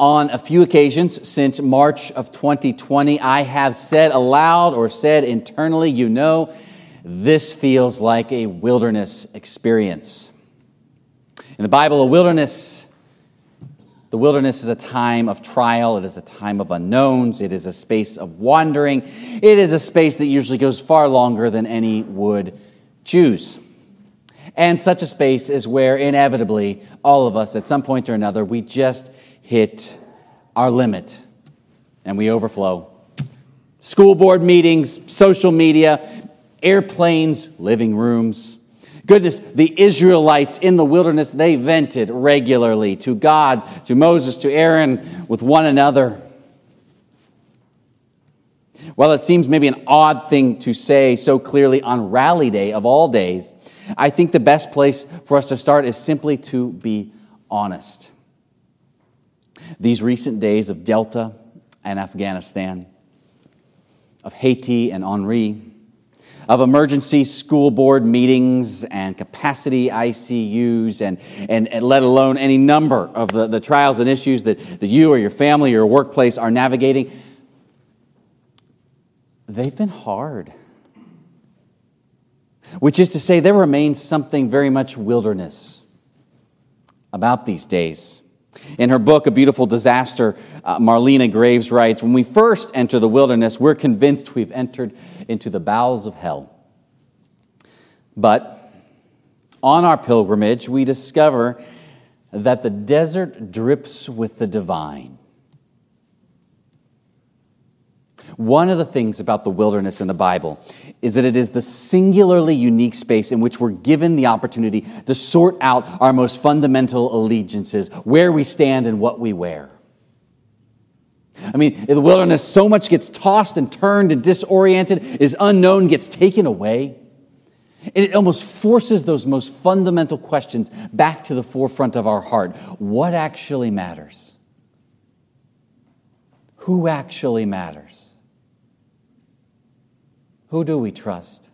On 0.00 0.30
a 0.30 0.38
few 0.38 0.62
occasions 0.62 1.28
since 1.28 1.60
March 1.60 2.10
of 2.12 2.32
2020, 2.32 3.20
I 3.20 3.42
have 3.42 3.74
said 3.74 4.12
aloud 4.12 4.72
or 4.72 4.88
said 4.88 5.24
internally, 5.24 5.90
you 5.90 6.08
know, 6.08 6.54
this 7.04 7.52
feels 7.52 8.00
like 8.00 8.32
a 8.32 8.46
wilderness 8.46 9.26
experience. 9.34 10.30
In 11.58 11.64
the 11.64 11.68
Bible, 11.68 12.00
a 12.00 12.06
wilderness, 12.06 12.86
the 14.08 14.16
wilderness 14.16 14.62
is 14.62 14.70
a 14.70 14.74
time 14.74 15.28
of 15.28 15.42
trial, 15.42 15.98
it 15.98 16.06
is 16.06 16.16
a 16.16 16.22
time 16.22 16.62
of 16.62 16.70
unknowns, 16.70 17.42
it 17.42 17.52
is 17.52 17.66
a 17.66 17.72
space 17.74 18.16
of 18.16 18.38
wandering, 18.38 19.02
it 19.02 19.58
is 19.58 19.74
a 19.74 19.78
space 19.78 20.16
that 20.16 20.24
usually 20.24 20.56
goes 20.56 20.80
far 20.80 21.08
longer 21.08 21.50
than 21.50 21.66
any 21.66 22.04
would 22.04 22.58
choose. 23.04 23.58
And 24.56 24.80
such 24.80 25.02
a 25.02 25.06
space 25.06 25.48
is 25.48 25.66
where 25.66 25.96
inevitably 25.96 26.82
all 27.02 27.26
of 27.26 27.36
us, 27.36 27.56
at 27.56 27.66
some 27.66 27.82
point 27.82 28.08
or 28.08 28.14
another, 28.14 28.44
we 28.44 28.62
just 28.62 29.10
hit 29.42 29.98
our 30.56 30.70
limit 30.70 31.18
and 32.04 32.18
we 32.18 32.30
overflow. 32.30 32.90
School 33.80 34.14
board 34.14 34.42
meetings, 34.42 35.00
social 35.12 35.52
media, 35.52 36.06
airplanes, 36.62 37.58
living 37.58 37.96
rooms. 37.96 38.58
Goodness, 39.06 39.40
the 39.40 39.80
Israelites 39.80 40.58
in 40.58 40.76
the 40.76 40.84
wilderness, 40.84 41.30
they 41.30 41.56
vented 41.56 42.10
regularly 42.10 42.96
to 42.96 43.14
God, 43.14 43.62
to 43.86 43.94
Moses, 43.94 44.36
to 44.38 44.52
Aaron, 44.52 45.26
with 45.26 45.42
one 45.42 45.66
another. 45.66 46.20
While 49.00 49.12
it 49.12 49.22
seems 49.22 49.48
maybe 49.48 49.66
an 49.66 49.82
odd 49.86 50.28
thing 50.28 50.58
to 50.58 50.74
say 50.74 51.16
so 51.16 51.38
clearly 51.38 51.80
on 51.80 52.10
Rally 52.10 52.50
Day 52.50 52.74
of 52.74 52.84
all 52.84 53.08
days, 53.08 53.56
I 53.96 54.10
think 54.10 54.30
the 54.30 54.40
best 54.40 54.72
place 54.72 55.06
for 55.24 55.38
us 55.38 55.48
to 55.48 55.56
start 55.56 55.86
is 55.86 55.96
simply 55.96 56.36
to 56.36 56.70
be 56.70 57.10
honest. 57.50 58.10
These 59.78 60.02
recent 60.02 60.38
days 60.38 60.68
of 60.68 60.84
Delta 60.84 61.32
and 61.82 61.98
Afghanistan, 61.98 62.88
of 64.22 64.34
Haiti 64.34 64.92
and 64.92 65.02
Henri, 65.02 65.62
of 66.46 66.60
emergency 66.60 67.24
school 67.24 67.70
board 67.70 68.04
meetings 68.04 68.84
and 68.84 69.16
capacity 69.16 69.88
ICUs, 69.88 71.00
and, 71.00 71.18
and, 71.48 71.68
and, 71.68 71.82
let 71.86 72.02
alone 72.02 72.36
any 72.36 72.58
number 72.58 73.08
of 73.14 73.32
the, 73.32 73.46
the 73.46 73.60
trials 73.60 73.98
and 73.98 74.10
issues 74.10 74.42
that, 74.42 74.58
that 74.80 74.88
you 74.88 75.10
or 75.10 75.16
your 75.16 75.30
family 75.30 75.70
or 75.70 75.76
your 75.76 75.86
workplace 75.86 76.36
are 76.36 76.50
navigating, 76.50 77.10
they've 79.54 79.74
been 79.74 79.88
hard. 79.88 80.52
Which 82.78 82.98
is 82.98 83.10
to 83.10 83.20
say, 83.20 83.40
there 83.40 83.54
remains 83.54 84.00
something 84.00 84.48
very 84.48 84.70
much 84.70 84.96
wilderness 84.96 85.82
about 87.12 87.46
these 87.46 87.66
days. 87.66 88.22
In 88.78 88.90
her 88.90 88.98
book, 88.98 89.26
A 89.26 89.30
Beautiful 89.30 89.66
Disaster, 89.66 90.36
uh, 90.64 90.78
Marlena 90.78 91.30
Graves 91.30 91.70
writes 91.72 92.02
When 92.02 92.12
we 92.12 92.22
first 92.22 92.70
enter 92.74 92.98
the 92.98 93.08
wilderness, 93.08 93.58
we're 93.58 93.74
convinced 93.74 94.34
we've 94.34 94.52
entered 94.52 94.92
into 95.28 95.50
the 95.50 95.60
bowels 95.60 96.06
of 96.06 96.14
hell. 96.14 96.54
But 98.16 98.72
on 99.62 99.84
our 99.84 99.96
pilgrimage, 99.96 100.68
we 100.68 100.84
discover 100.84 101.62
that 102.32 102.62
the 102.62 102.70
desert 102.70 103.50
drips 103.50 104.08
with 104.08 104.38
the 104.38 104.46
divine. 104.46 105.18
One 108.36 108.70
of 108.70 108.78
the 108.78 108.84
things 108.84 109.20
about 109.20 109.44
the 109.44 109.50
wilderness 109.50 110.00
in 110.00 110.08
the 110.08 110.14
Bible 110.14 110.62
is 111.02 111.14
that 111.14 111.24
it 111.24 111.36
is 111.36 111.50
the 111.50 111.62
singularly 111.62 112.54
unique 112.54 112.94
space 112.94 113.32
in 113.32 113.40
which 113.40 113.60
we're 113.60 113.70
given 113.70 114.16
the 114.16 114.26
opportunity 114.26 114.86
to 115.06 115.14
sort 115.14 115.56
out 115.60 115.86
our 116.00 116.12
most 116.12 116.42
fundamental 116.42 117.14
allegiances, 117.14 117.88
where 118.04 118.32
we 118.32 118.44
stand 118.44 118.86
and 118.86 119.00
what 119.00 119.20
we 119.20 119.32
wear. 119.32 119.70
I 121.42 121.56
mean, 121.56 121.72
in 121.72 121.94
the 121.94 122.00
wilderness, 122.00 122.46
so 122.46 122.68
much 122.68 122.88
gets 122.88 123.08
tossed 123.08 123.56
and 123.56 123.70
turned 123.70 124.12
and 124.12 124.22
disoriented, 124.22 125.02
is 125.20 125.36
unknown, 125.38 125.88
gets 125.88 126.08
taken 126.08 126.46
away. 126.46 126.96
And 127.82 128.04
it 128.04 128.14
almost 128.14 128.44
forces 128.44 129.04
those 129.04 129.24
most 129.24 129.52
fundamental 129.52 130.18
questions 130.18 130.70
back 130.92 131.24
to 131.24 131.34
the 131.34 131.42
forefront 131.42 131.96
of 131.96 132.06
our 132.06 132.20
heart. 132.20 132.54
What 132.78 133.14
actually 133.14 133.70
matters? 133.70 134.36
Who 136.56 136.88
actually 136.88 137.46
matters? 137.46 138.09
Who 140.50 140.64
do 140.64 140.78
we 140.78 140.90
trust? 140.92 141.50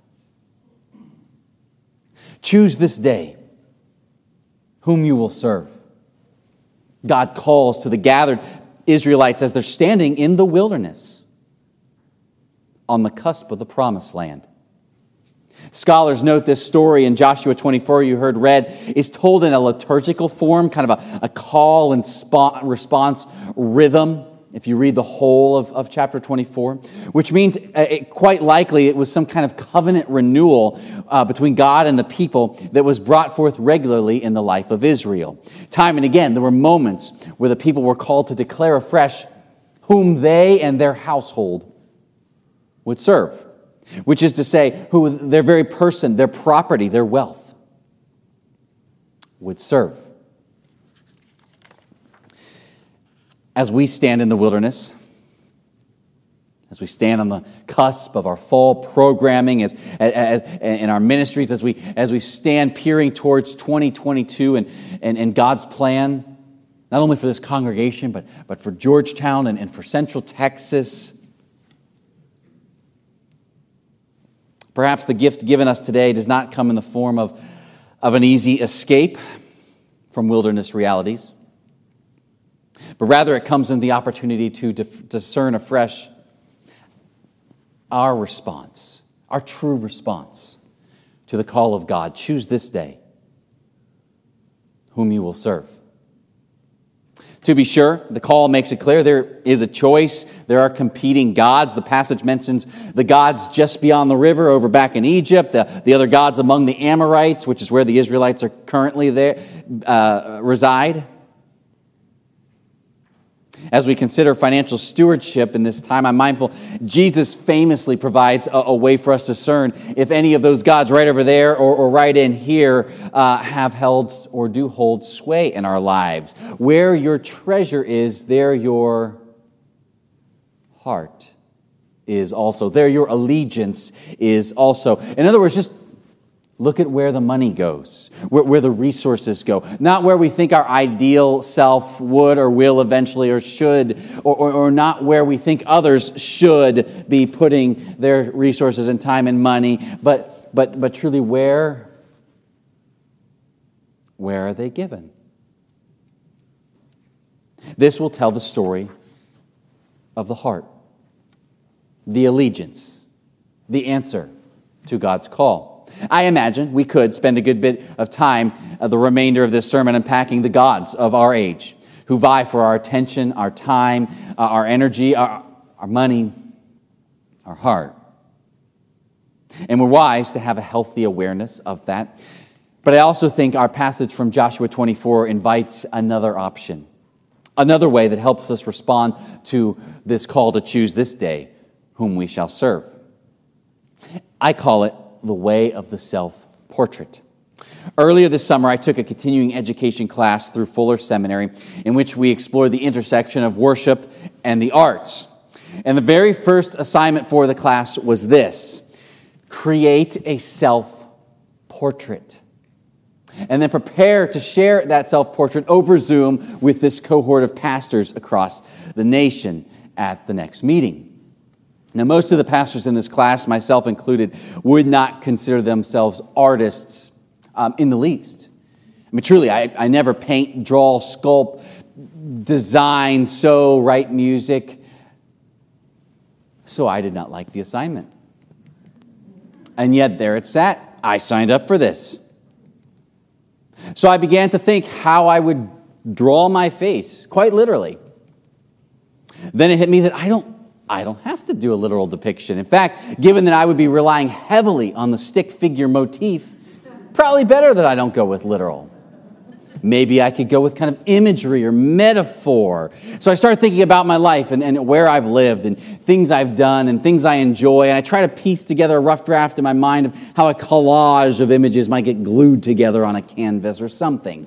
Choose 2.42 2.76
this 2.76 2.96
day 2.96 3.36
whom 4.80 5.04
you 5.04 5.16
will 5.16 5.28
serve. 5.28 5.68
God 7.04 7.34
calls 7.34 7.82
to 7.82 7.88
the 7.88 7.96
gathered 7.96 8.40
Israelites 8.86 9.42
as 9.42 9.52
they're 9.52 9.62
standing 9.62 10.16
in 10.16 10.36
the 10.36 10.44
wilderness 10.44 11.22
on 12.88 13.02
the 13.02 13.10
cusp 13.10 13.50
of 13.50 13.58
the 13.58 13.66
promised 13.66 14.14
land. 14.14 14.46
Scholars 15.72 16.22
note 16.22 16.46
this 16.46 16.64
story 16.64 17.04
in 17.04 17.16
Joshua 17.16 17.54
24, 17.54 18.02
you 18.02 18.16
heard 18.16 18.36
read, 18.36 18.74
is 18.94 19.10
told 19.10 19.44
in 19.44 19.52
a 19.52 19.60
liturgical 19.60 20.28
form, 20.28 20.70
kind 20.70 20.90
of 20.90 20.98
a, 20.98 21.20
a 21.22 21.28
call 21.28 21.92
and 21.92 22.04
response 22.62 23.26
rhythm 23.56 24.24
if 24.52 24.66
you 24.66 24.76
read 24.76 24.94
the 24.94 25.02
whole 25.02 25.56
of, 25.56 25.72
of 25.72 25.90
chapter 25.90 26.20
24, 26.20 26.76
which 27.12 27.32
means 27.32 27.56
uh, 27.56 27.86
it, 27.90 28.10
quite 28.10 28.42
likely 28.42 28.88
it 28.88 28.96
was 28.96 29.10
some 29.10 29.26
kind 29.26 29.44
of 29.44 29.56
covenant 29.56 30.08
renewal 30.08 30.80
uh, 31.08 31.24
between 31.24 31.54
God 31.54 31.86
and 31.86 31.98
the 31.98 32.04
people 32.04 32.58
that 32.72 32.84
was 32.84 33.00
brought 33.00 33.34
forth 33.34 33.58
regularly 33.58 34.22
in 34.22 34.34
the 34.34 34.42
life 34.42 34.70
of 34.70 34.84
Israel. 34.84 35.42
Time 35.70 35.96
and 35.96 36.04
again, 36.04 36.34
there 36.34 36.42
were 36.42 36.50
moments 36.50 37.10
where 37.36 37.48
the 37.48 37.56
people 37.56 37.82
were 37.82 37.96
called 37.96 38.28
to 38.28 38.34
declare 38.34 38.76
afresh 38.76 39.24
whom 39.82 40.20
they 40.20 40.60
and 40.60 40.80
their 40.80 40.94
household 40.94 41.72
would 42.84 42.98
serve, 42.98 43.44
which 44.04 44.22
is 44.22 44.32
to 44.32 44.44
say, 44.44 44.86
who 44.90 45.10
their 45.10 45.42
very 45.42 45.64
person, 45.64 46.16
their 46.16 46.28
property, 46.28 46.88
their 46.88 47.04
wealth 47.04 47.54
would 49.40 49.60
serve. 49.60 49.96
As 53.56 53.72
we 53.72 53.86
stand 53.86 54.20
in 54.20 54.28
the 54.28 54.36
wilderness, 54.36 54.92
as 56.70 56.78
we 56.78 56.86
stand 56.86 57.22
on 57.22 57.30
the 57.30 57.42
cusp 57.66 58.14
of 58.14 58.26
our 58.26 58.36
fall 58.36 58.84
programming, 58.84 59.62
as, 59.62 59.74
as, 59.98 60.42
in 60.60 60.90
our 60.90 61.00
ministries, 61.00 61.50
as 61.50 61.62
we, 61.62 61.82
as 61.96 62.12
we 62.12 62.20
stand 62.20 62.74
peering 62.74 63.12
towards 63.12 63.54
2022 63.54 64.56
and, 64.56 64.70
and, 65.00 65.16
and 65.16 65.34
God's 65.34 65.64
plan, 65.64 66.36
not 66.92 67.00
only 67.00 67.16
for 67.16 67.26
this 67.26 67.40
congregation, 67.40 68.12
but, 68.12 68.26
but 68.46 68.60
for 68.60 68.70
Georgetown 68.72 69.46
and, 69.46 69.58
and 69.58 69.74
for 69.74 69.82
Central 69.82 70.20
Texas. 70.20 71.14
Perhaps 74.74 75.04
the 75.04 75.14
gift 75.14 75.46
given 75.46 75.66
us 75.66 75.80
today 75.80 76.12
does 76.12 76.26
not 76.26 76.52
come 76.52 76.68
in 76.68 76.76
the 76.76 76.82
form 76.82 77.18
of, 77.18 77.42
of 78.02 78.12
an 78.12 78.22
easy 78.22 78.60
escape 78.60 79.16
from 80.10 80.28
wilderness 80.28 80.74
realities 80.74 81.32
but 82.98 83.06
rather 83.06 83.36
it 83.36 83.44
comes 83.44 83.70
in 83.70 83.80
the 83.80 83.92
opportunity 83.92 84.50
to 84.50 84.72
discern 84.72 85.54
afresh 85.54 86.08
our 87.90 88.16
response, 88.16 89.02
our 89.28 89.40
true 89.40 89.76
response 89.76 90.56
to 91.28 91.36
the 91.36 91.44
call 91.44 91.74
of 91.74 91.86
God. 91.86 92.14
Choose 92.14 92.46
this 92.46 92.70
day 92.70 92.98
whom 94.92 95.12
you 95.12 95.22
will 95.22 95.34
serve. 95.34 95.68
To 97.44 97.54
be 97.54 97.62
sure, 97.62 98.04
the 98.10 98.18
call 98.18 98.48
makes 98.48 98.72
it 98.72 98.80
clear 98.80 99.04
there 99.04 99.40
is 99.44 99.62
a 99.62 99.68
choice. 99.68 100.26
There 100.48 100.58
are 100.58 100.70
competing 100.70 101.32
gods. 101.32 101.76
The 101.76 101.82
passage 101.82 102.24
mentions 102.24 102.64
the 102.92 103.04
gods 103.04 103.46
just 103.46 103.80
beyond 103.80 104.10
the 104.10 104.16
river 104.16 104.48
over 104.48 104.68
back 104.68 104.96
in 104.96 105.04
Egypt, 105.04 105.52
the, 105.52 105.62
the 105.84 105.94
other 105.94 106.08
gods 106.08 106.40
among 106.40 106.66
the 106.66 106.76
Amorites, 106.76 107.46
which 107.46 107.62
is 107.62 107.70
where 107.70 107.84
the 107.84 107.98
Israelites 107.98 108.42
are 108.42 108.48
currently 108.48 109.10
there, 109.10 109.38
uh, 109.86 110.40
reside. 110.42 111.06
As 113.72 113.86
we 113.86 113.94
consider 113.94 114.34
financial 114.34 114.78
stewardship 114.78 115.54
in 115.54 115.62
this 115.62 115.80
time, 115.80 116.06
I'm 116.06 116.16
mindful 116.16 116.52
Jesus 116.84 117.34
famously 117.34 117.96
provides 117.96 118.46
a, 118.46 118.52
a 118.52 118.74
way 118.74 118.96
for 118.96 119.12
us 119.12 119.22
to 119.26 119.32
discern 119.32 119.72
if 119.96 120.10
any 120.10 120.34
of 120.34 120.42
those 120.42 120.62
gods 120.62 120.90
right 120.90 121.08
over 121.08 121.24
there 121.24 121.56
or, 121.56 121.76
or 121.76 121.90
right 121.90 122.16
in 122.16 122.32
here 122.32 122.90
uh, 123.12 123.38
have 123.38 123.74
held 123.74 124.28
or 124.32 124.48
do 124.48 124.68
hold 124.68 125.04
sway 125.04 125.52
in 125.52 125.64
our 125.64 125.80
lives. 125.80 126.34
Where 126.58 126.94
your 126.94 127.18
treasure 127.18 127.82
is, 127.82 128.26
there 128.26 128.54
your 128.54 129.20
heart 130.78 131.30
is 132.06 132.32
also. 132.32 132.68
There 132.68 132.88
your 132.88 133.08
allegiance 133.08 133.92
is 134.18 134.52
also. 134.52 134.98
In 134.98 135.26
other 135.26 135.40
words, 135.40 135.54
just 135.54 135.72
Look 136.58 136.80
at 136.80 136.90
where 136.90 137.12
the 137.12 137.20
money 137.20 137.52
goes, 137.52 138.08
where, 138.30 138.42
where, 138.42 138.60
the 138.62 138.70
resources 138.70 139.44
go, 139.44 139.62
not 139.78 140.02
where 140.02 140.16
we 140.16 140.30
think 140.30 140.54
our 140.54 140.66
ideal 140.66 141.42
self 141.42 142.00
would 142.00 142.38
or 142.38 142.48
will 142.48 142.80
eventually 142.80 143.30
or 143.30 143.40
should, 143.40 143.98
or, 144.24 144.34
or, 144.34 144.52
or, 144.52 144.70
not 144.70 145.04
where 145.04 145.22
we 145.22 145.36
think 145.36 145.64
others 145.66 146.12
should 146.16 147.06
be 147.10 147.26
putting 147.26 147.96
their 147.98 148.30
resources 148.32 148.88
and 148.88 149.02
time 149.02 149.26
and 149.26 149.42
money, 149.42 149.98
but, 150.02 150.48
but, 150.54 150.80
but 150.80 150.94
truly 150.94 151.20
where, 151.20 151.90
where 154.16 154.46
are 154.46 154.54
they 154.54 154.70
given? 154.70 155.10
This 157.76 158.00
will 158.00 158.10
tell 158.10 158.30
the 158.30 158.40
story 158.40 158.88
of 160.16 160.26
the 160.26 160.34
heart, 160.34 160.64
the 162.06 162.24
allegiance, 162.24 163.04
the 163.68 163.88
answer 163.88 164.30
to 164.86 164.96
God's 164.96 165.28
call. 165.28 165.75
I 166.10 166.24
imagine 166.24 166.72
we 166.72 166.84
could 166.84 167.14
spend 167.14 167.38
a 167.38 167.40
good 167.40 167.60
bit 167.60 167.82
of 167.98 168.10
time, 168.10 168.52
uh, 168.80 168.88
the 168.88 168.98
remainder 168.98 169.44
of 169.44 169.50
this 169.50 169.70
sermon, 169.70 169.94
unpacking 169.94 170.42
the 170.42 170.48
gods 170.48 170.94
of 170.94 171.14
our 171.14 171.34
age 171.34 171.76
who 172.06 172.18
vie 172.18 172.44
for 172.44 172.62
our 172.62 172.74
attention, 172.74 173.32
our 173.32 173.50
time, 173.50 174.08
uh, 174.38 174.42
our 174.42 174.64
energy, 174.64 175.14
our, 175.14 175.44
our 175.78 175.86
money, 175.86 176.32
our 177.44 177.54
heart. 177.54 177.94
And 179.68 179.80
we're 179.80 179.88
wise 179.88 180.32
to 180.32 180.38
have 180.38 180.58
a 180.58 180.62
healthy 180.62 181.04
awareness 181.04 181.58
of 181.60 181.84
that. 181.86 182.22
But 182.84 182.94
I 182.94 182.98
also 182.98 183.28
think 183.28 183.56
our 183.56 183.68
passage 183.68 184.12
from 184.12 184.30
Joshua 184.30 184.68
24 184.68 185.26
invites 185.26 185.84
another 185.92 186.38
option, 186.38 186.86
another 187.56 187.88
way 187.88 188.08
that 188.08 188.18
helps 188.18 188.50
us 188.50 188.66
respond 188.66 189.14
to 189.46 189.76
this 190.04 190.26
call 190.26 190.52
to 190.52 190.60
choose 190.60 190.94
this 190.94 191.14
day 191.14 191.50
whom 191.94 192.14
we 192.14 192.26
shall 192.26 192.48
serve. 192.48 192.84
I 194.40 194.52
call 194.52 194.84
it 194.84 194.94
the 195.26 195.34
way 195.34 195.72
of 195.72 195.90
the 195.90 195.98
self 195.98 196.46
portrait. 196.68 197.20
Earlier 197.98 198.28
this 198.28 198.44
summer, 198.44 198.68
I 198.68 198.76
took 198.76 198.98
a 198.98 199.04
continuing 199.04 199.54
education 199.54 200.08
class 200.08 200.50
through 200.50 200.66
Fuller 200.66 200.98
Seminary 200.98 201.50
in 201.84 201.94
which 201.94 202.16
we 202.16 202.30
explored 202.30 202.72
the 202.72 202.82
intersection 202.82 203.42
of 203.42 203.56
worship 203.56 204.10
and 204.44 204.60
the 204.60 204.72
arts. 204.72 205.28
And 205.84 205.96
the 205.96 206.02
very 206.02 206.32
first 206.32 206.74
assignment 206.74 207.26
for 207.26 207.46
the 207.46 207.54
class 207.54 207.98
was 207.98 208.26
this 208.26 208.82
create 209.48 210.16
a 210.24 210.38
self 210.38 211.06
portrait. 211.68 212.40
And 213.48 213.60
then 213.60 213.68
prepare 213.68 214.26
to 214.28 214.40
share 214.40 214.86
that 214.86 215.08
self 215.08 215.34
portrait 215.34 215.64
over 215.68 215.98
Zoom 215.98 216.58
with 216.60 216.80
this 216.80 217.00
cohort 217.00 217.42
of 217.42 217.54
pastors 217.54 218.12
across 218.12 218.62
the 218.94 219.04
nation 219.04 219.68
at 219.96 220.26
the 220.26 220.34
next 220.34 220.62
meeting. 220.62 221.15
Now, 221.96 222.04
most 222.04 222.30
of 222.30 222.36
the 222.36 222.44
pastors 222.44 222.86
in 222.86 222.94
this 222.94 223.08
class, 223.08 223.46
myself 223.46 223.86
included, 223.86 224.36
would 224.62 224.86
not 224.86 225.22
consider 225.22 225.62
themselves 225.62 226.20
artists 226.36 227.10
um, 227.54 227.74
in 227.78 227.88
the 227.88 227.96
least. 227.96 228.48
I 229.06 229.08
mean, 229.12 229.22
truly, 229.22 229.48
I, 229.48 229.72
I 229.78 229.88
never 229.88 230.12
paint, 230.12 230.64
draw, 230.64 231.00
sculpt, 231.00 231.64
design, 232.44 233.24
sew, 233.24 233.80
write 233.80 234.12
music. 234.12 234.82
So 236.66 236.86
I 236.86 237.00
did 237.00 237.14
not 237.14 237.30
like 237.30 237.52
the 237.52 237.60
assignment. 237.60 238.12
And 239.78 239.94
yet, 239.94 240.18
there 240.18 240.36
it 240.36 240.44
sat. 240.44 240.98
I 241.02 241.16
signed 241.16 241.50
up 241.50 241.66
for 241.66 241.78
this. 241.78 242.18
So 243.94 244.10
I 244.10 244.18
began 244.18 244.50
to 244.50 244.58
think 244.58 244.84
how 244.84 245.28
I 245.28 245.40
would 245.40 245.70
draw 246.12 246.50
my 246.50 246.68
face, 246.68 247.24
quite 247.24 247.54
literally. 247.54 247.98
Then 249.54 249.70
it 249.70 249.78
hit 249.78 249.88
me 249.88 250.00
that 250.00 250.14
I 250.14 250.28
don't, 250.28 250.56
I 250.88 251.04
don't 251.04 251.20
have 251.22 251.35
to 251.46 251.54
do 251.54 251.72
a 251.72 251.76
literal 251.76 252.06
depiction. 252.06 252.58
In 252.58 252.64
fact, 252.64 253.20
given 253.20 253.44
that 253.46 253.54
I 253.54 253.64
would 253.64 253.76
be 253.76 253.88
relying 253.88 254.28
heavily 254.28 254.94
on 254.94 255.10
the 255.10 255.18
stick 255.18 255.50
figure 255.50 255.88
motif, 255.88 256.54
probably 257.14 257.44
better 257.44 257.72
that 257.72 257.84
I 257.84 257.94
don't 257.94 258.14
go 258.14 258.24
with 258.24 258.44
literal. 258.44 258.90
Maybe 259.82 260.20
I 260.20 260.30
could 260.30 260.48
go 260.48 260.60
with 260.60 260.74
kind 260.74 260.94
of 260.94 261.00
imagery 261.06 261.64
or 261.64 261.70
metaphor. 261.70 262.90
So 263.20 263.30
I 263.30 263.34
start 263.34 263.60
thinking 263.60 263.82
about 263.82 264.06
my 264.06 264.16
life 264.16 264.50
and, 264.50 264.62
and 264.62 264.86
where 264.86 265.08
I've 265.08 265.26
lived 265.26 265.64
and 265.64 265.78
things 265.78 266.30
I've 266.30 266.56
done 266.56 266.88
and 266.88 267.00
things 267.00 267.24
I 267.24 267.36
enjoy. 267.36 267.88
And 267.88 267.96
I 267.96 268.00
try 268.00 268.22
to 268.22 268.28
piece 268.28 268.64
together 268.64 268.96
a 268.96 269.00
rough 269.00 269.24
draft 269.24 269.58
in 269.58 269.64
my 269.64 269.74
mind 269.74 270.06
of 270.06 270.16
how 270.34 270.48
a 270.48 270.54
collage 270.54 271.40
of 271.40 271.52
images 271.52 271.88
might 271.88 272.04
get 272.04 272.24
glued 272.24 272.62
together 272.62 273.04
on 273.04 273.16
a 273.16 273.22
canvas 273.22 273.80
or 273.80 273.88
something. 273.88 274.46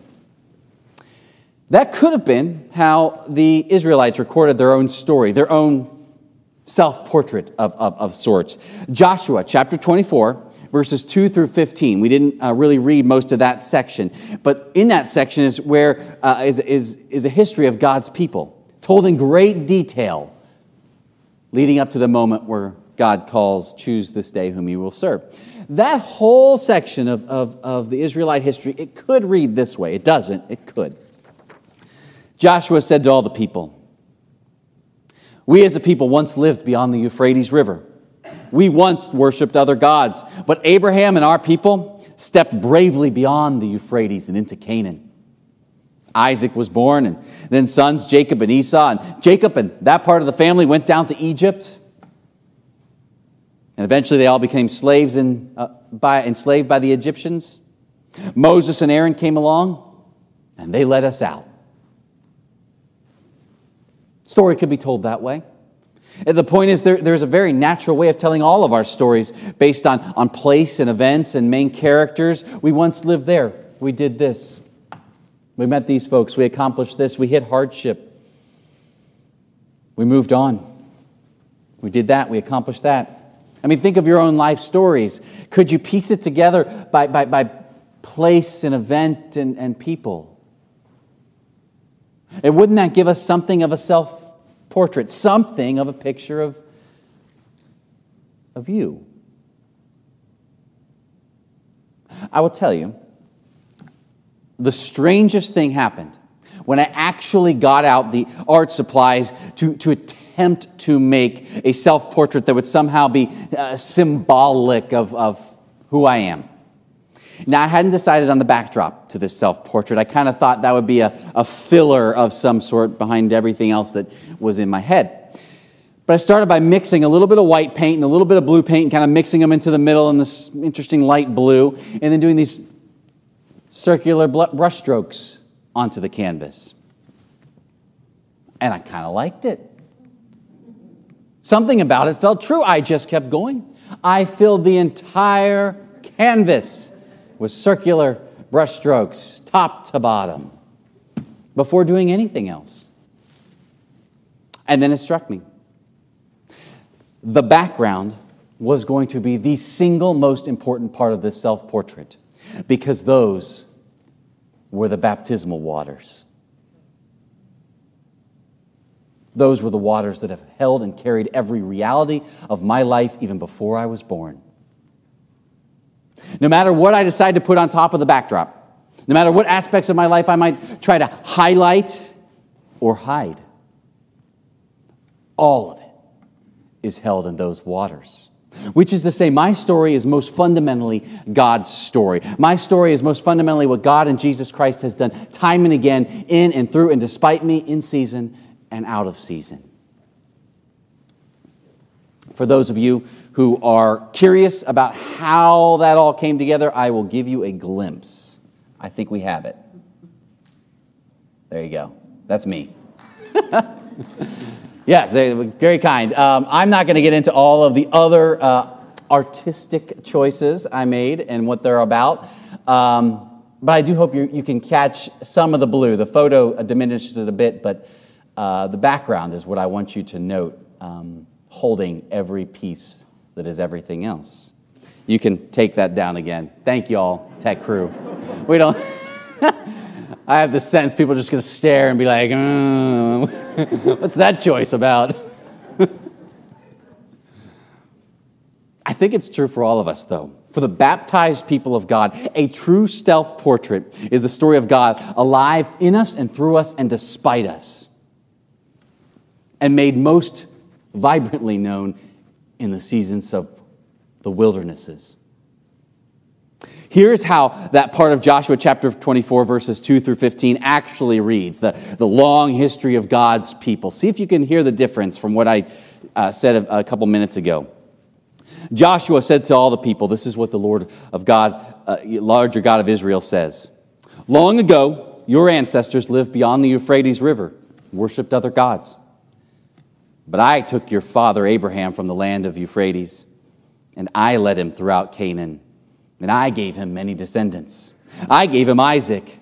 That 1.69 1.93
could 1.93 2.13
have 2.13 2.25
been 2.25 2.67
how 2.73 3.23
the 3.29 3.65
Israelites 3.69 4.17
recorded 4.19 4.57
their 4.57 4.73
own 4.73 4.89
story, 4.89 5.31
their 5.31 5.51
own 5.51 5.98
self 6.69 7.05
portrait 7.05 7.53
of, 7.57 7.73
of, 7.73 7.97
of 7.97 8.15
sorts. 8.15 8.57
Joshua 8.91 9.43
chapter 9.43 9.77
24 9.77 10.45
verses 10.71 11.03
2 11.03 11.29
through 11.29 11.47
15. 11.47 11.99
We 11.99 12.09
didn't 12.09 12.41
uh, 12.41 12.53
really 12.53 12.79
read 12.79 13.05
most 13.05 13.31
of 13.31 13.39
that 13.39 13.63
section, 13.63 14.11
but 14.43 14.71
in 14.73 14.89
that 14.89 15.07
section 15.07 15.43
is 15.43 15.59
where 15.59 16.17
uh, 16.21 16.43
is, 16.45 16.59
is, 16.59 16.99
is 17.09 17.25
a 17.25 17.29
history 17.29 17.65
of 17.67 17.79
God's 17.79 18.09
people, 18.09 18.63
told 18.81 19.05
in 19.05 19.17
great 19.17 19.65
detail, 19.65 20.35
leading 21.51 21.79
up 21.79 21.91
to 21.91 21.99
the 21.99 22.07
moment 22.07 22.43
where 22.43 22.75
God 22.97 23.27
calls, 23.27 23.73
Choose 23.73 24.11
this 24.11 24.29
day 24.29 24.51
whom 24.51 24.69
you 24.69 24.79
will 24.79 24.91
serve. 24.91 25.23
That 25.69 26.01
whole 26.01 26.57
section 26.57 27.07
of, 27.07 27.27
of, 27.29 27.57
of 27.63 27.89
the 27.89 28.01
Israelite 28.01 28.41
history, 28.41 28.75
it 28.77 28.95
could 28.95 29.23
read 29.23 29.55
this 29.55 29.77
way. 29.77 29.95
It 29.95 30.03
doesn't, 30.03 30.43
it 30.49 30.65
could. 30.65 30.95
Joshua 32.37 32.81
said 32.81 33.03
to 33.03 33.09
all 33.09 33.21
the 33.21 33.29
people, 33.29 33.78
We 35.49 35.65
as 35.65 35.75
a 35.75 35.79
people 35.79 36.09
once 36.09 36.37
lived 36.37 36.63
beyond 36.63 36.93
the 36.93 36.99
Euphrates 36.99 37.51
River 37.51 37.83
we 38.51 38.69
once 38.69 39.09
worshiped 39.09 39.55
other 39.55 39.75
gods, 39.75 40.23
but 40.45 40.61
Abraham 40.63 41.15
and 41.15 41.25
our 41.25 41.39
people 41.39 42.05
stepped 42.17 42.59
bravely 42.59 43.09
beyond 43.09 43.61
the 43.61 43.67
Euphrates 43.67 44.29
and 44.29 44.37
into 44.37 44.55
Canaan. 44.55 45.09
Isaac 46.13 46.55
was 46.55 46.69
born, 46.69 47.05
and 47.05 47.23
then 47.49 47.67
sons 47.67 48.07
Jacob 48.07 48.41
and 48.41 48.51
Esau. 48.51 48.89
And 48.89 49.21
Jacob 49.21 49.57
and 49.57 49.71
that 49.81 50.03
part 50.03 50.21
of 50.21 50.25
the 50.25 50.33
family 50.33 50.65
went 50.65 50.85
down 50.85 51.05
to 51.07 51.17
Egypt. 51.17 51.79
And 53.77 53.85
eventually 53.85 54.17
they 54.17 54.27
all 54.27 54.39
became 54.39 54.67
slaves 54.69 55.15
in, 55.15 55.53
uh, 55.55 55.67
by, 55.91 56.23
enslaved 56.23 56.67
by 56.67 56.79
the 56.79 56.91
Egyptians. 56.91 57.61
Moses 58.35 58.81
and 58.81 58.91
Aaron 58.91 59.13
came 59.13 59.37
along, 59.37 60.03
and 60.57 60.73
they 60.73 60.83
let 60.83 61.03
us 61.03 61.21
out. 61.21 61.47
Story 64.39 64.55
could 64.55 64.69
be 64.69 64.77
told 64.77 65.03
that 65.03 65.21
way. 65.21 65.43
The 66.25 66.45
point 66.45 66.71
is, 66.71 66.83
there, 66.83 66.95
there's 66.95 67.23
a 67.23 67.27
very 67.27 67.51
natural 67.51 67.97
way 67.97 68.07
of 68.07 68.17
telling 68.17 68.41
all 68.41 68.63
of 68.63 68.71
our 68.71 68.85
stories 68.85 69.33
based 69.57 69.85
on, 69.85 69.99
on 70.15 70.29
place 70.29 70.79
and 70.79 70.89
events 70.89 71.35
and 71.35 71.51
main 71.51 71.69
characters. 71.69 72.45
We 72.61 72.71
once 72.71 73.03
lived 73.03 73.25
there. 73.25 73.51
We 73.81 73.91
did 73.91 74.17
this. 74.17 74.61
We 75.57 75.65
met 75.65 75.87
these 75.87 76.07
folks. 76.07 76.37
We 76.37 76.45
accomplished 76.45 76.97
this. 76.97 77.19
We 77.19 77.27
hit 77.27 77.43
hardship. 77.43 78.17
We 79.97 80.05
moved 80.05 80.31
on. 80.31 80.87
We 81.81 81.89
did 81.89 82.07
that. 82.07 82.29
We 82.29 82.37
accomplished 82.37 82.83
that. 82.83 83.41
I 83.61 83.67
mean, 83.67 83.81
think 83.81 83.97
of 83.97 84.07
your 84.07 84.19
own 84.19 84.37
life 84.37 84.59
stories. 84.59 85.19
Could 85.49 85.69
you 85.69 85.79
piece 85.79 86.11
it 86.11 86.21
together 86.21 86.87
by, 86.93 87.07
by, 87.07 87.25
by 87.25 87.43
place 88.01 88.63
and 88.63 88.73
event 88.73 89.35
and, 89.35 89.57
and 89.57 89.77
people? 89.77 90.41
And 92.41 92.55
wouldn't 92.55 92.77
that 92.77 92.93
give 92.93 93.09
us 93.09 93.21
something 93.21 93.63
of 93.63 93.73
a 93.73 93.77
self 93.77 94.27
portrait, 94.79 95.09
something 95.09 95.77
of 95.77 95.89
a 95.89 95.93
picture 95.93 96.41
of, 96.41 96.57
of 98.55 98.69
you. 98.69 99.05
I 102.31 102.39
will 102.39 102.49
tell 102.49 102.73
you, 102.73 102.95
the 104.57 104.71
strangest 104.71 105.53
thing 105.53 105.71
happened 105.71 106.17
when 106.63 106.79
I 106.79 106.83
actually 106.93 107.53
got 107.53 107.83
out 107.83 108.13
the 108.13 108.25
art 108.47 108.71
supplies 108.71 109.33
to, 109.57 109.75
to 109.75 109.91
attempt 109.91 110.77
to 110.85 110.97
make 110.97 111.65
a 111.65 111.73
self 111.73 112.11
portrait 112.11 112.45
that 112.45 112.55
would 112.55 112.65
somehow 112.65 113.09
be 113.09 113.29
uh, 113.57 113.75
symbolic 113.75 114.93
of, 114.93 115.13
of 115.13 115.57
who 115.89 116.05
I 116.05 116.17
am. 116.17 116.48
Now, 117.47 117.63
I 117.63 117.67
hadn't 117.67 117.91
decided 117.91 118.29
on 118.29 118.39
the 118.39 118.45
backdrop 118.45 119.09
to 119.09 119.19
this 119.19 119.37
self 119.37 119.63
portrait. 119.63 119.97
I 119.97 120.03
kind 120.03 120.27
of 120.27 120.37
thought 120.37 120.61
that 120.63 120.73
would 120.73 120.87
be 120.87 121.01
a, 121.01 121.17
a 121.35 121.45
filler 121.45 122.13
of 122.13 122.33
some 122.33 122.61
sort 122.61 122.97
behind 122.97 123.33
everything 123.33 123.71
else 123.71 123.91
that 123.91 124.11
was 124.39 124.59
in 124.59 124.69
my 124.69 124.79
head. 124.79 125.37
But 126.05 126.15
I 126.15 126.17
started 126.17 126.47
by 126.47 126.59
mixing 126.59 127.03
a 127.03 127.09
little 127.09 127.27
bit 127.27 127.37
of 127.37 127.45
white 127.45 127.75
paint 127.75 127.95
and 127.95 128.03
a 128.03 128.07
little 128.07 128.25
bit 128.25 128.37
of 128.37 128.45
blue 128.45 128.63
paint 128.63 128.83
and 128.83 128.91
kind 128.91 129.03
of 129.03 129.09
mixing 129.09 129.41
them 129.41 129.51
into 129.51 129.69
the 129.69 129.77
middle 129.77 130.09
in 130.09 130.17
this 130.17 130.49
interesting 130.55 131.03
light 131.03 131.33
blue, 131.35 131.77
and 131.93 132.01
then 132.01 132.19
doing 132.19 132.35
these 132.35 132.59
circular 133.69 134.27
brush 134.27 134.77
strokes 134.77 135.39
onto 135.75 136.01
the 136.01 136.09
canvas. 136.09 136.73
And 138.59 138.73
I 138.73 138.79
kind 138.79 139.05
of 139.05 139.13
liked 139.13 139.45
it. 139.45 139.65
Something 141.41 141.81
about 141.81 142.07
it 142.07 142.17
felt 142.17 142.41
true. 142.41 142.61
I 142.63 142.81
just 142.81 143.07
kept 143.07 143.29
going. 143.29 143.75
I 144.03 144.25
filled 144.25 144.65
the 144.65 144.77
entire 144.77 145.75
canvas 146.17 146.88
with 147.39 147.51
circular 147.51 148.21
brushstrokes, 148.51 149.43
top 149.45 149.89
to 149.91 149.99
bottom, 149.99 150.51
before 151.55 151.83
doing 151.83 152.11
anything 152.11 152.49
else. 152.49 152.89
And 154.67 154.83
then 154.83 154.91
it 154.91 154.97
struck 154.97 155.29
me. 155.29 155.41
The 157.23 157.41
background 157.41 158.15
was 158.59 158.85
going 158.85 159.07
to 159.07 159.19
be 159.19 159.37
the 159.37 159.55
single 159.55 160.13
most 160.13 160.47
important 160.47 160.93
part 160.93 161.13
of 161.13 161.21
this 161.21 161.39
self 161.41 161.67
portrait 161.67 162.17
because 162.67 163.03
those 163.03 163.65
were 164.69 164.87
the 164.87 164.97
baptismal 164.97 165.59
waters. 165.59 166.25
Those 169.35 169.61
were 169.61 169.69
the 169.69 169.77
waters 169.77 170.19
that 170.21 170.29
have 170.29 170.43
held 170.57 170.81
and 170.83 170.97
carried 170.97 171.29
every 171.33 171.61
reality 171.61 172.21
of 172.49 172.63
my 172.63 172.83
life 172.83 173.17
even 173.21 173.39
before 173.39 173.77
I 173.77 173.85
was 173.85 174.03
born. 174.03 174.41
No 176.39 176.47
matter 176.47 176.71
what 176.73 176.93
I 176.93 177.03
decide 177.03 177.35
to 177.35 177.41
put 177.41 177.57
on 177.57 177.69
top 177.69 177.93
of 177.93 177.99
the 177.99 178.05
backdrop, 178.05 178.55
no 179.07 179.13
matter 179.13 179.31
what 179.31 179.47
aspects 179.47 179.89
of 179.89 179.95
my 179.95 180.05
life 180.05 180.29
I 180.29 180.35
might 180.35 180.81
try 180.81 180.97
to 180.97 181.07
highlight 181.23 182.13
or 182.79 182.95
hide. 182.95 183.41
All 185.37 185.71
of 185.71 185.79
it 185.79 185.85
is 186.83 186.97
held 186.97 187.27
in 187.27 187.35
those 187.35 187.65
waters. 187.65 188.29
Which 188.73 188.93
is 188.93 189.03
to 189.03 189.11
say, 189.11 189.29
my 189.29 189.53
story 189.53 189.93
is 189.93 190.05
most 190.05 190.35
fundamentally 190.35 191.03
God's 191.31 191.69
story. 191.69 192.21
My 192.37 192.55
story 192.55 192.93
is 192.93 193.03
most 193.03 193.23
fundamentally 193.23 193.67
what 193.67 193.83
God 193.83 194.07
and 194.07 194.19
Jesus 194.19 194.51
Christ 194.51 194.81
has 194.81 194.95
done 194.95 195.11
time 195.27 195.65
and 195.65 195.73
again, 195.73 196.25
in 196.27 196.51
and 196.53 196.69
through 196.69 196.91
and 196.91 196.99
despite 196.99 197.45
me, 197.45 197.57
in 197.57 197.81
season 197.81 198.35
and 198.71 198.85
out 198.85 199.07
of 199.07 199.17
season. 199.17 199.68
For 202.39 202.45
those 202.45 202.69
of 202.69 202.77
you 202.77 203.03
who 203.33 203.59
are 203.61 204.07
curious 204.13 204.63
about 204.65 204.95
how 204.95 205.75
that 205.81 205.97
all 205.97 206.13
came 206.13 206.39
together, 206.39 206.73
I 206.73 206.89
will 206.89 207.03
give 207.03 207.27
you 207.27 207.43
a 207.43 207.51
glimpse. 207.51 208.39
I 208.79 208.87
think 208.87 209.11
we 209.11 209.19
have 209.19 209.43
it. 209.43 209.57
There 211.49 211.61
you 211.61 211.69
go. 211.69 211.97
That's 212.27 212.45
me. 212.45 212.73
yes, 214.85 215.11
very 215.11 215.79
kind. 215.79 216.13
Um, 216.13 216.47
I'm 216.47 216.69
not 216.69 216.85
going 216.85 216.95
to 216.95 217.01
get 217.01 217.11
into 217.11 217.33
all 217.33 217.61
of 217.61 217.75
the 217.75 217.89
other 217.91 218.41
uh, 218.41 218.73
artistic 219.11 220.05
choices 220.05 220.65
I 220.71 220.85
made 220.85 221.19
and 221.19 221.45
what 221.45 221.61
they're 221.61 221.81
about. 221.81 222.29
Um, 222.65 223.43
but 223.61 223.73
I 223.73 223.81
do 223.81 223.95
hope 223.95 224.15
you, 224.15 224.29
you 224.31 224.43
can 224.43 224.61
catch 224.61 225.09
some 225.23 225.53
of 225.53 225.59
the 225.59 225.67
blue. 225.67 225.97
The 225.97 226.05
photo 226.05 226.63
diminishes 226.63 227.17
it 227.17 227.27
a 227.27 227.33
bit, 227.33 227.61
but 227.61 227.89
uh, 228.37 228.69
the 228.69 228.77
background 228.77 229.33
is 229.33 229.45
what 229.45 229.57
I 229.57 229.65
want 229.65 229.93
you 229.93 230.03
to 230.03 230.19
note, 230.19 230.57
um, 230.79 231.27
holding 231.49 232.07
every 232.11 232.45
piece 232.45 233.03
that 233.35 233.45
is 233.45 233.59
everything 233.59 234.05
else. 234.05 234.53
You 235.07 235.19
can 235.19 235.49
take 235.49 235.75
that 235.75 235.95
down 235.95 236.17
again. 236.17 236.51
Thank 236.63 236.89
you 236.89 236.97
all, 236.97 237.33
tech 237.39 237.63
crew. 237.63 237.87
We 238.47 238.57
don't. 238.57 238.77
I 240.27 240.37
have 240.37 240.51
the 240.51 240.59
sense 240.59 240.93
people 240.93 241.13
are 241.13 241.15
just 241.15 241.31
going 241.31 241.41
to 241.41 241.47
stare 241.47 241.89
and 241.89 241.97
be 241.97 242.05
like, 242.05 242.29
mm, 242.29 243.99
what's 243.99 244.13
that 244.15 244.39
choice 244.39 244.73
about? 244.73 245.15
I 248.85 248.93
think 248.93 249.15
it's 249.15 249.29
true 249.29 249.47
for 249.47 249.63
all 249.63 249.79
of 249.79 249.87
us, 249.87 250.03
though. 250.05 250.35
For 250.51 250.61
the 250.61 250.69
baptized 250.69 251.47
people 251.47 251.75
of 251.75 251.87
God, 251.87 252.15
a 252.35 252.47
true 252.47 252.85
stealth 252.85 253.39
portrait 253.39 253.97
is 254.11 254.21
the 254.21 254.29
story 254.29 254.57
of 254.57 254.67
God 254.67 255.01
alive 255.15 255.67
in 255.79 255.95
us 255.95 256.13
and 256.13 256.31
through 256.31 256.57
us 256.57 256.73
and 256.73 256.89
despite 256.89 257.47
us, 257.47 257.87
and 259.61 259.75
made 259.75 259.97
most 259.97 260.45
vibrantly 260.93 261.57
known 261.57 261.97
in 262.57 262.71
the 262.71 262.81
seasons 262.81 263.33
of 263.33 263.49
the 264.21 264.31
wildernesses. 264.31 265.17
Here's 266.89 267.23
how 267.23 267.49
that 267.71 267.93
part 267.93 268.11
of 268.11 268.19
Joshua 268.19 268.57
chapter 268.57 268.91
24, 268.91 269.45
verses 269.45 269.79
2 269.79 269.99
through 269.99 270.15
15 270.15 270.57
actually 270.61 271.19
reads 271.19 271.59
the, 271.59 271.71
the 271.97 272.07
long 272.07 272.53
history 272.53 272.95
of 272.95 273.07
God's 273.07 273.53
people. 273.53 273.91
See 273.91 274.07
if 274.07 274.19
you 274.19 274.27
can 274.27 274.43
hear 274.43 274.63
the 274.63 274.71
difference 274.71 275.17
from 275.17 275.35
what 275.35 275.47
I 275.47 275.67
uh, 276.15 276.31
said 276.31 276.63
a, 276.63 276.79
a 276.79 276.83
couple 276.83 277.05
minutes 277.07 277.37
ago. 277.37 277.67
Joshua 278.73 279.21
said 279.21 279.45
to 279.45 279.55
all 279.55 279.69
the 279.69 279.77
people, 279.77 280.07
This 280.07 280.25
is 280.25 280.35
what 280.35 280.51
the 280.51 280.59
Lord 280.59 280.89
of 281.13 281.25
God, 281.25 281.75
uh, 281.87 281.97
larger 282.03 282.59
God 282.59 282.79
of 282.79 282.89
Israel, 282.89 283.21
says. 283.21 283.69
Long 284.27 284.59
ago, 284.59 285.23
your 285.27 285.49
ancestors 285.49 286.09
lived 286.09 286.31
beyond 286.31 286.65
the 286.65 286.69
Euphrates 286.69 287.21
River, 287.21 287.53
worshiped 287.93 288.33
other 288.33 288.49
gods. 288.49 288.97
But 290.29 290.39
I 290.39 290.61
took 290.61 290.91
your 290.91 291.01
father 291.01 291.45
Abraham 291.45 291.93
from 291.93 292.07
the 292.07 292.15
land 292.15 292.45
of 292.45 292.57
Euphrates, 292.57 293.25
and 293.95 294.09
I 294.13 294.37
led 294.37 294.57
him 294.57 294.71
throughout 294.71 295.11
Canaan 295.11 295.59
and 296.21 296.31
I 296.31 296.49
gave 296.49 296.75
him 296.75 296.93
many 296.93 297.13
descendants. 297.13 297.93
I 298.29 298.45
gave 298.45 298.67
him 298.67 298.79
Isaac, 298.79 299.39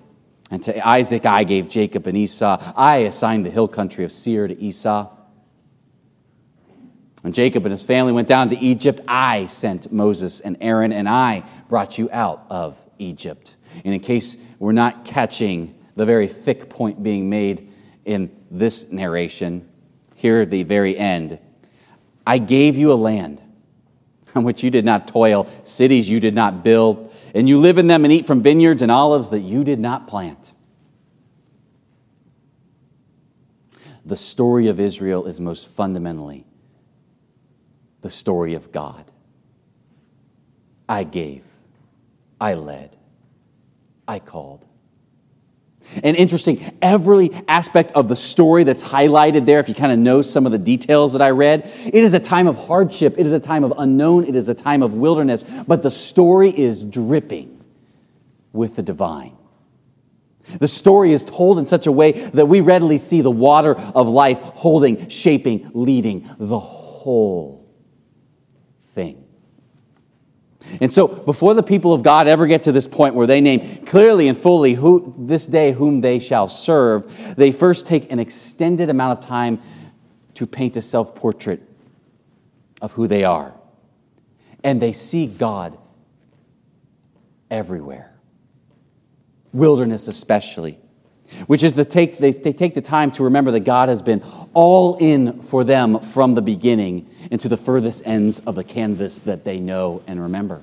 and 0.50 0.62
to 0.62 0.86
Isaac 0.86 1.26
I 1.26 1.44
gave 1.44 1.68
Jacob 1.68 2.06
and 2.06 2.16
Esau. 2.16 2.72
I 2.76 2.98
assigned 2.98 3.46
the 3.46 3.50
hill 3.50 3.68
country 3.68 4.04
of 4.04 4.12
Seir 4.12 4.46
to 4.48 4.58
Esau. 4.58 5.10
When 7.22 7.32
Jacob 7.32 7.66
and 7.66 7.72
his 7.72 7.82
family 7.82 8.12
went 8.12 8.28
down 8.28 8.48
to 8.50 8.58
Egypt, 8.58 9.00
I 9.08 9.46
sent 9.46 9.92
Moses 9.92 10.40
and 10.40 10.56
Aaron, 10.60 10.92
and 10.92 11.08
I 11.08 11.42
brought 11.68 11.98
you 11.98 12.08
out 12.12 12.46
of 12.48 12.84
Egypt. 12.98 13.56
And 13.84 13.92
in 13.92 14.00
case 14.00 14.36
we're 14.58 14.72
not 14.72 15.04
catching 15.04 15.74
the 15.96 16.06
very 16.06 16.28
thick 16.28 16.68
point 16.68 17.02
being 17.02 17.28
made 17.28 17.72
in 18.04 18.30
this 18.50 18.88
narration, 18.90 19.68
here 20.18 20.40
at 20.40 20.50
the 20.50 20.64
very 20.64 20.98
end, 20.98 21.38
I 22.26 22.38
gave 22.38 22.76
you 22.76 22.92
a 22.92 22.94
land 22.94 23.40
on 24.34 24.42
which 24.42 24.64
you 24.64 24.70
did 24.70 24.84
not 24.84 25.06
toil, 25.06 25.48
cities 25.62 26.10
you 26.10 26.18
did 26.18 26.34
not 26.34 26.64
build, 26.64 27.14
and 27.36 27.48
you 27.48 27.58
live 27.58 27.78
in 27.78 27.86
them 27.86 28.04
and 28.04 28.12
eat 28.12 28.26
from 28.26 28.42
vineyards 28.42 28.82
and 28.82 28.90
olives 28.90 29.30
that 29.30 29.40
you 29.40 29.62
did 29.62 29.78
not 29.78 30.08
plant. 30.08 30.52
The 34.04 34.16
story 34.16 34.66
of 34.66 34.80
Israel 34.80 35.26
is 35.26 35.38
most 35.38 35.68
fundamentally 35.68 36.44
the 38.00 38.10
story 38.10 38.54
of 38.54 38.72
God. 38.72 39.04
I 40.88 41.04
gave, 41.04 41.44
I 42.40 42.54
led, 42.54 42.96
I 44.08 44.18
called. 44.18 44.66
And 46.02 46.16
interesting, 46.16 46.76
every 46.82 47.30
aspect 47.48 47.92
of 47.92 48.08
the 48.08 48.16
story 48.16 48.64
that's 48.64 48.82
highlighted 48.82 49.46
there, 49.46 49.58
if 49.58 49.68
you 49.68 49.74
kind 49.74 49.92
of 49.92 49.98
know 49.98 50.22
some 50.22 50.46
of 50.46 50.52
the 50.52 50.58
details 50.58 51.12
that 51.14 51.22
I 51.22 51.30
read, 51.30 51.70
it 51.86 51.94
is 51.94 52.14
a 52.14 52.20
time 52.20 52.46
of 52.46 52.56
hardship, 52.56 53.14
it 53.18 53.26
is 53.26 53.32
a 53.32 53.40
time 53.40 53.64
of 53.64 53.72
unknown, 53.78 54.24
it 54.24 54.36
is 54.36 54.48
a 54.48 54.54
time 54.54 54.82
of 54.82 54.94
wilderness, 54.94 55.44
but 55.66 55.82
the 55.82 55.90
story 55.90 56.50
is 56.50 56.84
dripping 56.84 57.64
with 58.52 58.76
the 58.76 58.82
divine. 58.82 59.36
The 60.60 60.68
story 60.68 61.12
is 61.12 61.24
told 61.24 61.58
in 61.58 61.66
such 61.66 61.86
a 61.86 61.92
way 61.92 62.12
that 62.12 62.46
we 62.46 62.60
readily 62.60 62.98
see 62.98 63.20
the 63.20 63.30
water 63.30 63.74
of 63.74 64.08
life 64.08 64.38
holding, 64.40 65.08
shaping, 65.08 65.70
leading 65.74 66.28
the 66.38 66.58
whole 66.58 67.68
thing. 68.94 69.24
And 70.80 70.92
so, 70.92 71.06
before 71.06 71.54
the 71.54 71.62
people 71.62 71.92
of 71.92 72.02
God 72.02 72.26
ever 72.26 72.46
get 72.46 72.64
to 72.64 72.72
this 72.72 72.86
point 72.86 73.14
where 73.14 73.26
they 73.26 73.40
name 73.40 73.84
clearly 73.86 74.28
and 74.28 74.36
fully 74.36 74.74
who 74.74 75.14
this 75.18 75.46
day 75.46 75.72
whom 75.72 76.00
they 76.00 76.18
shall 76.18 76.48
serve, 76.48 77.36
they 77.36 77.52
first 77.52 77.86
take 77.86 78.10
an 78.12 78.18
extended 78.18 78.90
amount 78.90 79.18
of 79.18 79.24
time 79.24 79.60
to 80.34 80.46
paint 80.46 80.76
a 80.76 80.82
self 80.82 81.14
portrait 81.14 81.62
of 82.80 82.92
who 82.92 83.06
they 83.06 83.24
are. 83.24 83.54
And 84.62 84.80
they 84.80 84.92
see 84.92 85.26
God 85.26 85.78
everywhere, 87.50 88.14
wilderness 89.52 90.08
especially. 90.08 90.78
Which 91.46 91.62
is 91.62 91.74
the 91.74 91.84
take, 91.84 92.18
they, 92.18 92.32
they 92.32 92.52
take 92.52 92.74
the 92.74 92.80
time 92.80 93.10
to 93.12 93.24
remember 93.24 93.50
that 93.52 93.60
God 93.60 93.88
has 93.88 94.02
been 94.02 94.22
all 94.54 94.96
in 94.96 95.42
for 95.42 95.62
them 95.62 96.00
from 96.00 96.34
the 96.34 96.42
beginning 96.42 97.08
into 97.30 97.48
the 97.48 97.56
furthest 97.56 98.02
ends 98.06 98.40
of 98.40 98.54
the 98.54 98.64
canvas 98.64 99.18
that 99.20 99.44
they 99.44 99.60
know 99.60 100.02
and 100.06 100.20
remember. 100.20 100.62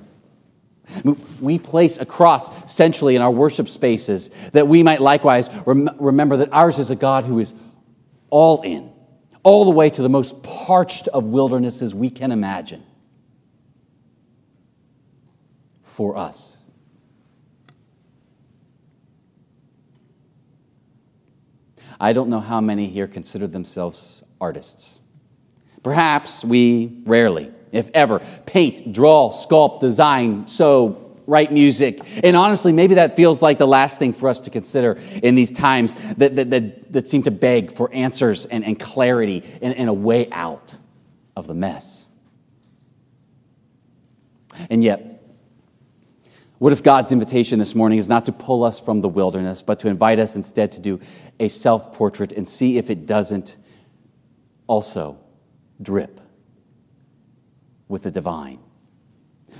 We 1.40 1.58
place 1.58 1.98
a 1.98 2.06
cross 2.06 2.72
centrally 2.72 3.16
in 3.16 3.22
our 3.22 3.30
worship 3.30 3.68
spaces 3.68 4.30
that 4.52 4.68
we 4.68 4.82
might 4.82 5.00
likewise 5.00 5.50
rem- 5.66 5.90
remember 5.98 6.36
that 6.38 6.52
ours 6.52 6.78
is 6.78 6.90
a 6.90 6.96
God 6.96 7.24
who 7.24 7.38
is 7.40 7.54
all 8.30 8.62
in, 8.62 8.92
all 9.42 9.64
the 9.64 9.70
way 9.70 9.90
to 9.90 10.02
the 10.02 10.08
most 10.08 10.42
parched 10.42 11.08
of 11.08 11.24
wildernesses 11.24 11.94
we 11.94 12.10
can 12.10 12.30
imagine 12.30 12.84
for 15.82 16.16
us. 16.16 16.58
I 22.00 22.12
don't 22.12 22.28
know 22.28 22.40
how 22.40 22.60
many 22.60 22.88
here 22.88 23.06
consider 23.06 23.46
themselves 23.46 24.22
artists. 24.40 25.00
Perhaps 25.82 26.44
we 26.44 27.02
rarely, 27.04 27.50
if 27.72 27.90
ever, 27.94 28.20
paint, 28.44 28.92
draw, 28.92 29.30
sculpt, 29.30 29.80
design, 29.80 30.46
sew, 30.48 31.02
write 31.26 31.52
music. 31.52 32.00
And 32.24 32.36
honestly, 32.36 32.72
maybe 32.72 32.94
that 32.94 33.16
feels 33.16 33.42
like 33.42 33.58
the 33.58 33.66
last 33.66 33.98
thing 33.98 34.12
for 34.12 34.28
us 34.28 34.40
to 34.40 34.50
consider 34.50 34.98
in 35.22 35.34
these 35.34 35.50
times 35.50 35.94
that, 36.16 36.36
that, 36.36 36.50
that, 36.50 36.92
that 36.92 37.08
seem 37.08 37.22
to 37.24 37.30
beg 37.30 37.72
for 37.72 37.92
answers 37.92 38.46
and, 38.46 38.64
and 38.64 38.78
clarity 38.78 39.42
and, 39.62 39.74
and 39.74 39.88
a 39.88 39.94
way 39.94 40.28
out 40.30 40.76
of 41.34 41.46
the 41.46 41.54
mess. 41.54 42.06
And 44.70 44.82
yet, 44.82 45.15
what 46.58 46.72
if 46.72 46.82
God's 46.82 47.12
invitation 47.12 47.58
this 47.58 47.74
morning 47.74 47.98
is 47.98 48.08
not 48.08 48.26
to 48.26 48.32
pull 48.32 48.64
us 48.64 48.80
from 48.80 49.00
the 49.00 49.08
wilderness, 49.08 49.62
but 49.62 49.78
to 49.80 49.88
invite 49.88 50.18
us 50.18 50.36
instead 50.36 50.72
to 50.72 50.80
do 50.80 51.00
a 51.38 51.48
self 51.48 51.92
portrait 51.92 52.32
and 52.32 52.48
see 52.48 52.78
if 52.78 52.88
it 52.88 53.06
doesn't 53.06 53.56
also 54.66 55.18
drip 55.82 56.20
with 57.88 58.02
the 58.02 58.10
divine, 58.10 58.58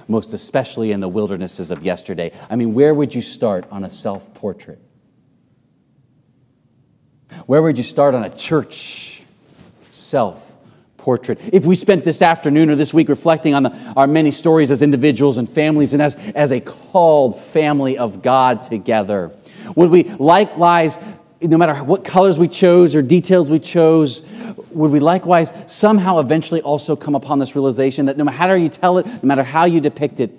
most 0.08 0.32
especially 0.32 0.92
in 0.92 1.00
the 1.00 1.08
wildernesses 1.08 1.70
of 1.70 1.82
yesterday. 1.82 2.32
I 2.48 2.56
mean, 2.56 2.72
where 2.72 2.94
would 2.94 3.14
you 3.14 3.22
start 3.22 3.66
on 3.70 3.84
a 3.84 3.90
self 3.90 4.32
portrait? 4.32 4.80
Where 7.44 7.60
would 7.60 7.76
you 7.76 7.84
start 7.84 8.14
on 8.14 8.24
a 8.24 8.30
church 8.30 9.22
self 9.90 10.45
portrait? 11.06 11.38
If 11.52 11.64
we 11.64 11.76
spent 11.76 12.04
this 12.04 12.20
afternoon 12.20 12.68
or 12.68 12.74
this 12.74 12.92
week 12.92 13.08
reflecting 13.08 13.54
on 13.54 13.62
the, 13.62 13.92
our 13.96 14.08
many 14.08 14.32
stories 14.32 14.72
as 14.72 14.82
individuals 14.82 15.38
and 15.38 15.48
families 15.48 15.92
and 15.92 16.02
as, 16.02 16.16
as 16.34 16.50
a 16.50 16.60
called 16.60 17.40
family 17.40 17.96
of 17.96 18.22
God 18.22 18.60
together, 18.60 19.30
would 19.76 19.88
we 19.88 20.02
likewise 20.02 20.98
no 21.40 21.56
matter 21.58 21.76
what 21.84 22.04
colors 22.04 22.38
we 22.38 22.48
chose 22.48 22.96
or 22.96 23.02
details 23.02 23.48
we 23.48 23.60
chose, 23.60 24.22
would 24.70 24.90
we 24.90 24.98
likewise 24.98 25.52
somehow 25.68 26.18
eventually 26.18 26.60
also 26.62 26.96
come 26.96 27.14
upon 27.14 27.38
this 27.38 27.54
realization 27.54 28.06
that 28.06 28.16
no 28.16 28.24
matter 28.24 28.36
how 28.36 28.54
you 28.54 28.68
tell 28.68 28.98
it, 28.98 29.06
no 29.06 29.20
matter 29.22 29.44
how 29.44 29.64
you 29.64 29.80
depict 29.80 30.18
it, 30.18 30.32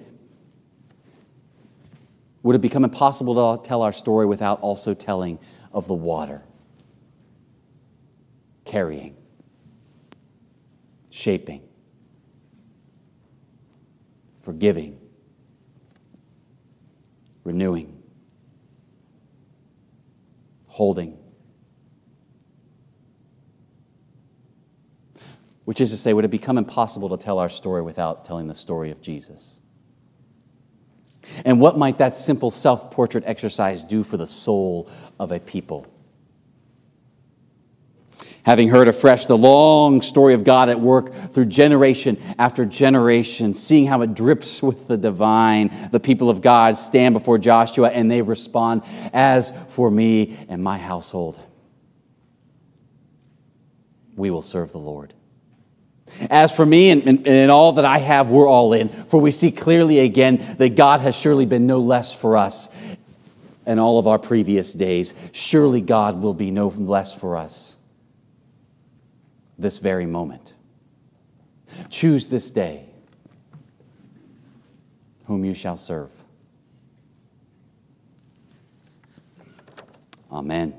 would 2.43 2.57
it 2.57 2.61
become 2.61 2.83
impossible 2.83 3.57
to 3.57 3.65
tell 3.65 3.83
our 3.83 3.93
story 3.93 4.25
without 4.25 4.59
also 4.59 4.93
telling 4.93 5.39
of 5.71 5.87
the 5.87 5.93
water? 5.93 6.43
Carrying, 8.65 9.15
shaping, 11.17 11.63
forgiving, 14.43 14.99
renewing 17.43 18.03
holding. 20.67 21.17
Which 25.65 25.81
is 25.81 25.89
to 25.89 25.97
say, 25.97 26.13
would 26.13 26.23
it 26.23 26.29
become 26.29 26.59
impossible 26.59 27.09
to 27.09 27.17
tell 27.17 27.39
our 27.39 27.49
story 27.49 27.81
without 27.81 28.23
telling 28.23 28.45
the 28.47 28.53
story 28.53 28.91
of 28.91 29.01
Jesus? 29.01 29.59
And 31.43 31.59
what 31.59 31.79
might 31.79 31.97
that 31.97 32.15
simple 32.15 32.51
self 32.51 32.91
portrait 32.91 33.23
exercise 33.25 33.83
do 33.83 34.03
for 34.03 34.17
the 34.17 34.27
soul 34.27 34.87
of 35.19 35.31
a 35.31 35.39
people? 35.39 35.87
Having 38.47 38.69
heard 38.69 38.87
afresh 38.87 39.25
the 39.25 39.37
long 39.37 40.01
story 40.01 40.33
of 40.33 40.45
God 40.45 40.69
at 40.69 40.79
work 40.79 41.13
through 41.33 41.43
generation 41.43 42.17
after 42.39 42.63
generation, 42.63 43.53
seeing 43.53 43.85
how 43.85 44.01
it 44.03 44.15
drips 44.15 44.63
with 44.63 44.87
the 44.87 44.95
divine, 44.95 45.69
the 45.91 45.99
people 45.99 46.29
of 46.29 46.41
God 46.41 46.77
stand 46.77 47.13
before 47.13 47.37
Joshua 47.37 47.89
and 47.89 48.09
they 48.09 48.21
respond, 48.21 48.83
As 49.11 49.51
for 49.67 49.91
me 49.91 50.37
and 50.47 50.63
my 50.63 50.77
household, 50.77 51.37
we 54.15 54.31
will 54.31 54.41
serve 54.41 54.71
the 54.71 54.79
Lord. 54.79 55.13
As 56.29 56.55
for 56.55 56.65
me 56.65 56.91
and, 56.91 57.05
and, 57.05 57.27
and, 57.27 57.51
all 57.51 57.73
that 57.73 57.83
I 57.83 57.97
have, 57.97 58.29
we're 58.29 58.47
all 58.47 58.71
in. 58.71 58.87
For 58.87 59.19
we 59.19 59.31
see 59.31 59.51
clearly 59.51 59.99
again 59.99 60.55
that 60.57 60.77
God 60.77 61.01
has 61.01 61.17
surely 61.17 61.45
been 61.45 61.67
no 61.67 61.79
less 61.79 62.13
for 62.13 62.37
us 62.37 62.69
in 63.65 63.77
all 63.77 63.99
of 63.99 64.07
our 64.07 64.17
previous 64.17 64.71
days. 64.71 65.13
Surely 65.33 65.81
God 65.81 66.21
will 66.21 66.33
be 66.33 66.49
no 66.49 66.69
less 66.69 67.13
for 67.13 67.35
us 67.35 67.76
this 69.57 69.79
very 69.79 70.05
moment. 70.05 70.53
Choose 71.89 72.27
this 72.27 72.51
day 72.51 72.85
whom 75.25 75.43
you 75.43 75.53
shall 75.53 75.77
serve. 75.77 76.09
Amen. 80.31 80.73